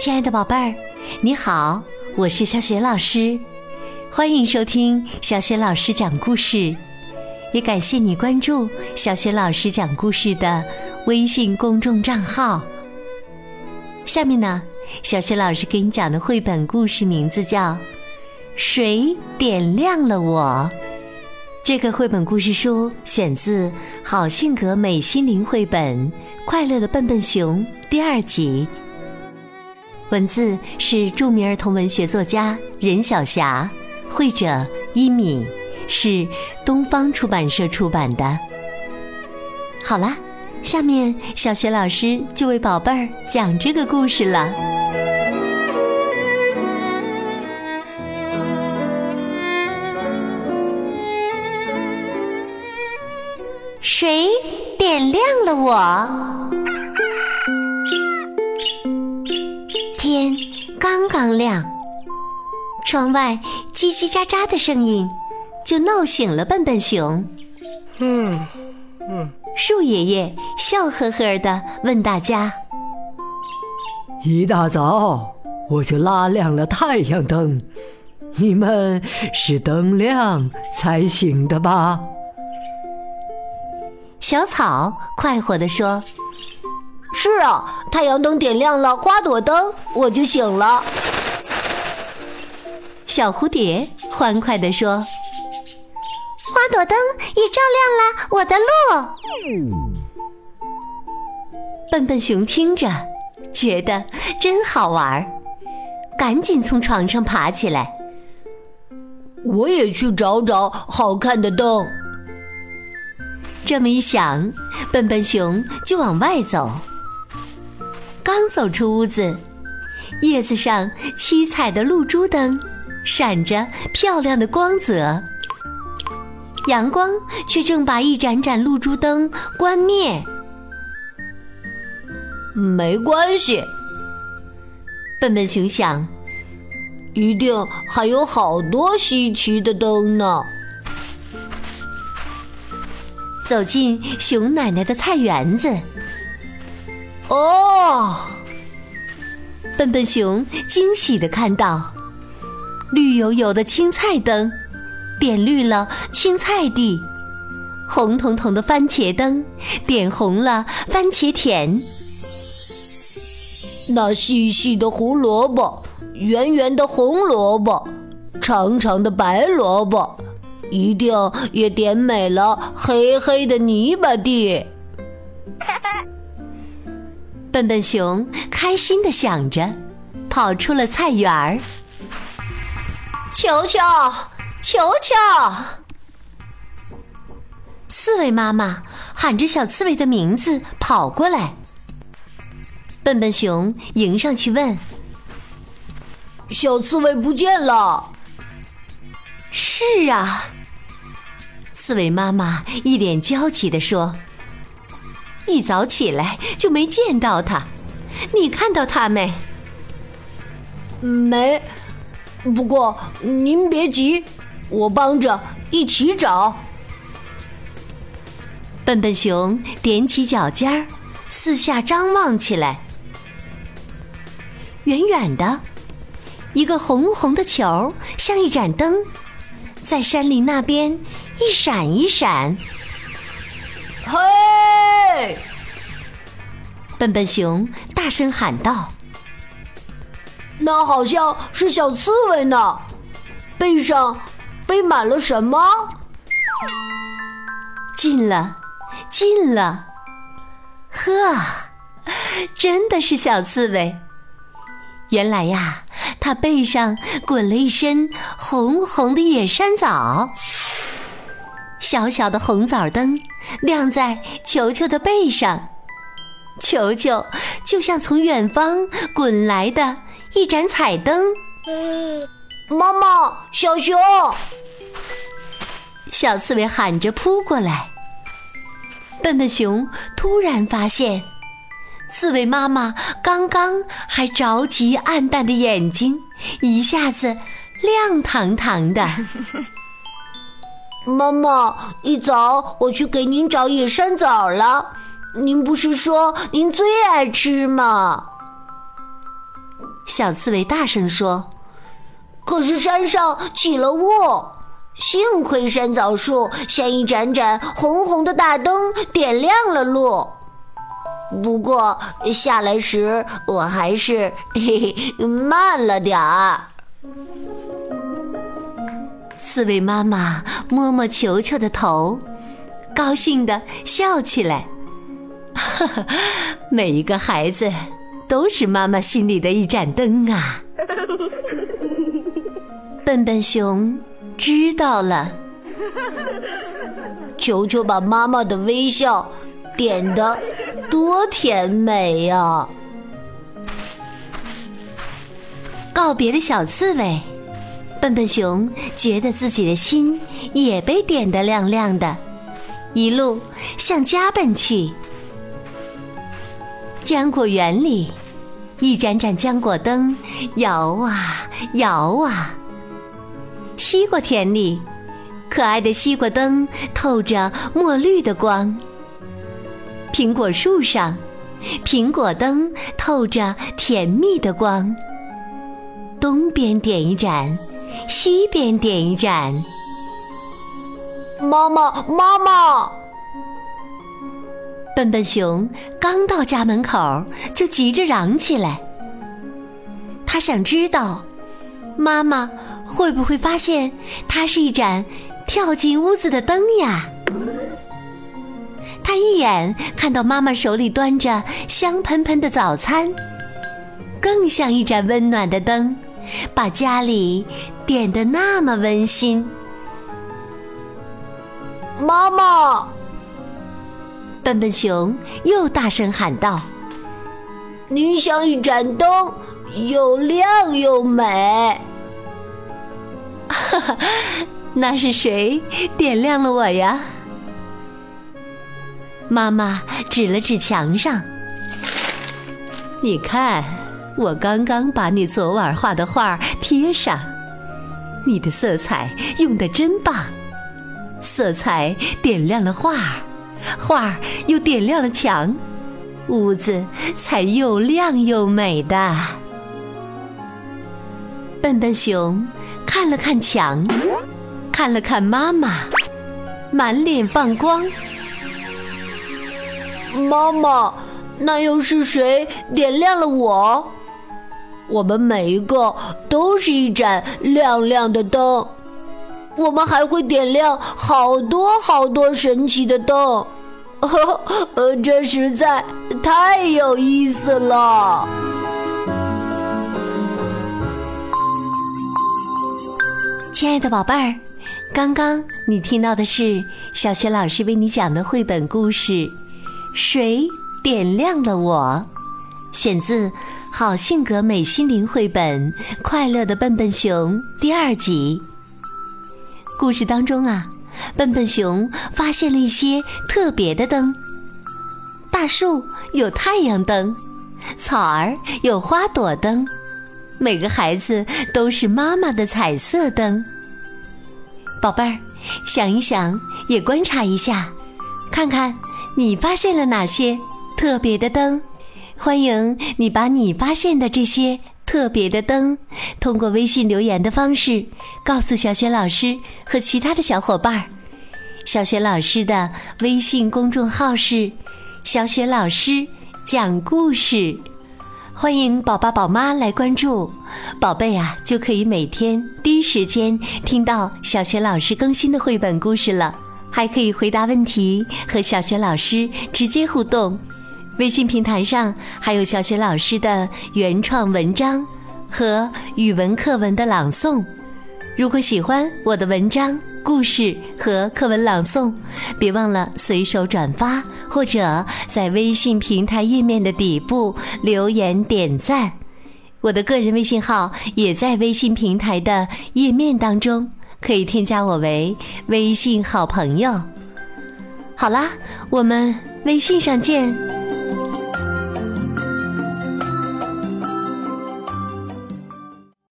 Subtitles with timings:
[0.00, 0.74] 亲爱的宝贝儿，
[1.20, 1.82] 你好，
[2.16, 3.38] 我是小雪老师，
[4.10, 6.74] 欢迎收听小雪老师讲故事，
[7.52, 10.64] 也感谢你关注小雪老师讲故事的
[11.06, 12.62] 微信公众账号。
[14.06, 14.62] 下面呢，
[15.02, 17.72] 小雪老师给你讲的绘本故事名字叫
[18.56, 20.70] 《谁点亮了我》。
[21.62, 23.68] 这个绘本故事书选自
[24.02, 26.10] 《好性格美心灵绘本：
[26.46, 27.58] 快乐的笨笨熊》
[27.90, 28.66] 第二集。
[30.10, 33.70] 文字是著名儿童文学作家任晓霞，
[34.08, 35.46] 绘者一米，
[35.86, 36.26] 是
[36.64, 38.38] 东方出版社出版的。
[39.84, 40.16] 好啦，
[40.64, 44.52] 下面小学老师就为宝贝儿讲这个故事了。
[53.80, 54.26] 谁
[54.76, 56.39] 点亮了我？
[61.20, 61.62] 刚刚亮，
[62.82, 63.38] 窗外
[63.74, 65.06] 叽叽喳喳的声音
[65.66, 67.22] 就闹醒了笨笨熊。
[67.98, 68.40] 嗯
[69.06, 72.50] 嗯，树爷爷笑呵呵的问大家
[74.24, 75.36] ：“一大早
[75.68, 77.60] 我就拉亮了太阳灯，
[78.36, 79.02] 你们
[79.34, 82.00] 是灯亮才醒的吧？”
[84.20, 86.02] 小草快活地说。
[87.12, 90.80] 是啊，太阳灯点亮了花朵灯，我就醒了。
[93.10, 94.98] 小蝴蝶欢快地说
[96.54, 96.96] ：“花朵灯
[97.34, 98.64] 也照亮了我的路。”
[101.90, 102.88] 笨笨熊听着，
[103.52, 104.04] 觉得
[104.40, 105.26] 真好玩儿，
[106.16, 107.92] 赶紧从床上爬起来。
[109.44, 111.84] 我也去找找好看的灯。
[113.66, 114.52] 这么一想，
[114.92, 116.70] 笨笨熊就往外走。
[118.22, 119.36] 刚走出屋子，
[120.22, 122.60] 叶子上七彩的露珠灯
[123.04, 125.22] 闪着漂亮的光泽，
[126.68, 127.10] 阳光
[127.48, 130.22] 却正把一盏盏露珠灯关灭。
[132.54, 133.62] 没关系，
[135.20, 136.06] 笨笨熊想，
[137.14, 140.42] 一定还有好多稀奇的灯呢。
[143.46, 145.68] 走进熊奶奶的菜园子。
[147.28, 148.14] 哦，
[149.76, 151.92] 笨笨熊惊喜的看到，
[152.92, 154.50] 绿油油的青菜灯
[155.20, 157.00] 点绿了青菜地，
[157.88, 159.44] 红彤彤的番茄灯
[159.86, 161.80] 点红了番茄田。
[163.90, 165.82] 那细细的胡萝卜，
[166.14, 167.86] 圆圆的红萝卜，
[168.40, 170.16] 长长的白萝卜，
[170.70, 171.12] 一定
[171.52, 174.64] 也点美了黑黑的泥巴地。
[177.52, 179.72] 笨笨熊开心的想着，
[180.28, 181.58] 跑出了菜园儿。
[183.32, 183.78] 球球，
[184.60, 185.14] 球球！
[187.88, 188.82] 刺猬妈妈
[189.14, 191.54] 喊着小刺猬的名字跑过来。
[193.02, 194.78] 笨笨熊迎上去问
[196.50, 198.12] ：“小刺猬不见了
[199.50, 200.44] ？”“是啊。”
[201.72, 204.14] 刺猬妈妈一脸焦急地说。
[205.46, 207.62] 一早起来就没见到它，
[208.34, 209.32] 你看到它没？
[211.00, 211.60] 没。
[212.42, 214.24] 不过您别急，
[214.68, 215.38] 我帮着
[215.70, 216.56] 一起找。
[218.84, 220.86] 笨笨熊踮起脚尖儿，
[221.28, 222.80] 四下张望起来。
[224.84, 225.60] 远远的，
[226.54, 228.96] 一个红红的球像一盏灯，
[229.82, 230.98] 在山林那边
[231.38, 232.56] 一闪一闪。
[234.06, 235.36] 嘿！
[236.98, 238.92] 笨笨熊大声喊道
[240.60, 242.78] ：“那好像是小刺猬呢，
[243.58, 244.20] 背上
[244.66, 245.58] 背满了什么？”
[247.96, 248.56] 近了，
[249.10, 249.86] 近了！
[250.90, 251.36] 呵，
[252.54, 253.96] 真的是小刺猬。
[255.10, 255.82] 原来呀，
[256.20, 256.96] 它背上
[257.26, 258.08] 滚了一身
[258.38, 260.28] 红红的野山枣。
[261.78, 263.18] 小小的红枣灯
[263.60, 265.68] 亮在球球的背上，
[266.60, 267.26] 球球
[267.64, 269.96] 就像从远方滚来的
[270.34, 271.24] 一盏彩灯。
[272.68, 273.98] 妈妈，小熊！
[276.12, 277.90] 小刺猬喊着扑过来。
[279.22, 281.22] 笨笨熊突然发现，
[282.12, 286.18] 刺猬妈妈刚刚还着急暗淡的眼睛，
[286.60, 287.36] 一下子
[287.82, 289.08] 亮堂堂的。
[291.06, 294.92] 妈妈，一早我去给您找野山枣了。
[295.34, 298.26] 您不是说您最爱吃吗？
[300.10, 301.48] 小刺猬大声说
[302.44, 304.08] ：“可是山上起了雾，
[304.96, 310.26] 幸亏山枣树像一盏盏红红的大灯，点亮了路。
[311.44, 311.96] 不过
[312.34, 316.60] 下来时我还是嘿嘿慢了点儿。”
[319.40, 322.18] 刺猬妈妈摸摸球球的头，
[322.94, 324.66] 高兴的笑起来。
[325.54, 326.04] 哈哈，
[326.68, 327.72] 每一个孩子
[328.30, 330.62] 都是妈妈心里的一盏灯啊！
[333.04, 333.98] 笨笨熊
[334.38, 335.32] 知道了，
[337.36, 339.28] 球球把妈妈的微笑
[339.76, 340.38] 点的
[340.88, 342.68] 多甜美呀！
[345.92, 347.18] 告别了小刺猬。
[348.00, 350.20] 笨笨熊觉得自己的心
[350.54, 352.16] 也被点得亮亮的，
[352.94, 353.40] 一路
[353.76, 354.88] 向家奔去。
[357.10, 358.08] 浆果园里，
[358.78, 360.16] 一盏盏浆果灯
[360.54, 362.54] 摇啊摇啊。
[363.76, 364.80] 西瓜田里，
[365.50, 368.72] 可爱的西瓜灯透着墨绿的光。
[370.12, 371.16] 苹果树上，
[371.84, 374.94] 苹果灯透着甜蜜的光。
[376.20, 377.58] 东边点一盏。
[378.08, 379.52] 西边点一盏。
[381.40, 382.99] 妈妈，妈妈！
[384.94, 385.68] 笨笨熊
[386.00, 388.80] 刚到家门口，就急着嚷起来。
[390.26, 391.22] 他想知道，
[391.96, 392.50] 妈妈
[392.86, 393.90] 会不会发现
[394.28, 395.04] 它是一盏
[395.46, 397.08] 跳进屋子的灯呀？
[399.02, 403.12] 他一眼看到妈妈手里端着香喷喷的早餐，
[404.20, 405.96] 更像一盏温暖的灯。
[406.54, 407.44] 把家里
[407.86, 409.44] 点得那么温馨，
[411.98, 412.86] 妈妈！
[414.42, 416.60] 笨笨熊又大声喊道
[417.88, 419.32] ：“你像一盏灯，
[419.88, 421.80] 又亮又美。”
[423.48, 423.96] 哈哈，
[424.74, 425.60] 那是谁
[425.96, 427.00] 点亮了我呀？
[429.28, 431.22] 妈妈指了指墙上，
[433.02, 433.64] 你看。
[434.16, 437.18] 我刚刚把你昨晚画的画贴上，
[438.26, 440.14] 你的色彩用的真棒，
[441.22, 443.14] 色彩点亮了画，
[443.78, 444.16] 画
[444.46, 445.54] 又点亮了墙，
[446.28, 446.84] 屋子
[447.16, 449.16] 才又亮又美的。
[451.60, 452.46] 笨笨熊
[452.86, 453.86] 看了看墙，
[454.72, 455.80] 看了看妈妈，
[456.70, 457.84] 满脸放光。
[460.28, 460.92] 妈妈，
[461.38, 463.92] 那又是谁点亮了我？
[464.88, 465.94] 我们每一个
[466.28, 468.66] 都是一盏亮亮的灯，
[469.60, 473.46] 我们还会点亮好多好多神奇的灯，
[474.74, 475.84] 呃，这实在
[476.22, 478.26] 太有意思了。
[483.52, 484.34] 亲爱的宝贝儿，
[484.94, 486.64] 刚刚你听到的是
[486.94, 489.12] 小学老师为你讲的绘本故事
[489.94, 490.48] 《谁
[490.82, 492.02] 点亮了我》，
[492.78, 493.30] 选自。
[493.72, 495.72] 好性格美心灵绘本
[496.02, 498.42] 《快乐的笨笨熊》第二集。
[499.80, 500.66] 故事当中啊，
[501.16, 503.00] 笨笨熊发现了一些
[503.30, 504.14] 特别的灯。
[505.32, 507.16] 大树有太阳灯，
[507.78, 509.66] 草儿有花朵灯，
[510.38, 513.42] 每个孩子都是妈妈的彩色灯。
[514.82, 515.16] 宝贝儿，
[515.66, 516.38] 想一想，
[516.68, 517.66] 也观察一下，
[518.30, 518.76] 看看
[519.16, 520.38] 你发现了哪些
[520.76, 521.58] 特别的灯。
[522.18, 525.78] 欢迎你把你发现的这些特别的灯，
[526.18, 527.86] 通过微信留言的方式
[528.24, 530.84] 告诉小雪老师和其他的小伙伴儿。
[531.64, 532.68] 小雪老师的
[533.00, 534.50] 微信公众号是
[535.06, 536.04] “小雪老师
[536.44, 537.56] 讲故事”，
[538.34, 540.28] 欢迎宝爸宝妈来关注，
[540.80, 546.34] 宝贝啊就可以每天第一时间听到小雪老师更新的绘本故事了，
[546.68, 550.36] 还可以回答问题和小雪老师直接互动。
[551.00, 554.86] 微信平台上还有小雪老师的原创文章
[555.30, 555.66] 和
[555.96, 557.42] 语文课文的朗诵。
[558.18, 561.90] 如果喜欢我的文章、故事和课文朗诵，
[562.38, 568.92] 别忘了随手转发，或者在微信平台页面的底部留言点赞。
[569.62, 575.16] 我的个人微信号也在微信平台的页面当中，可以添加我为
[575.46, 576.78] 微信好朋友。
[577.96, 578.32] 好啦，
[578.68, 579.14] 我们
[579.46, 580.59] 微信上见。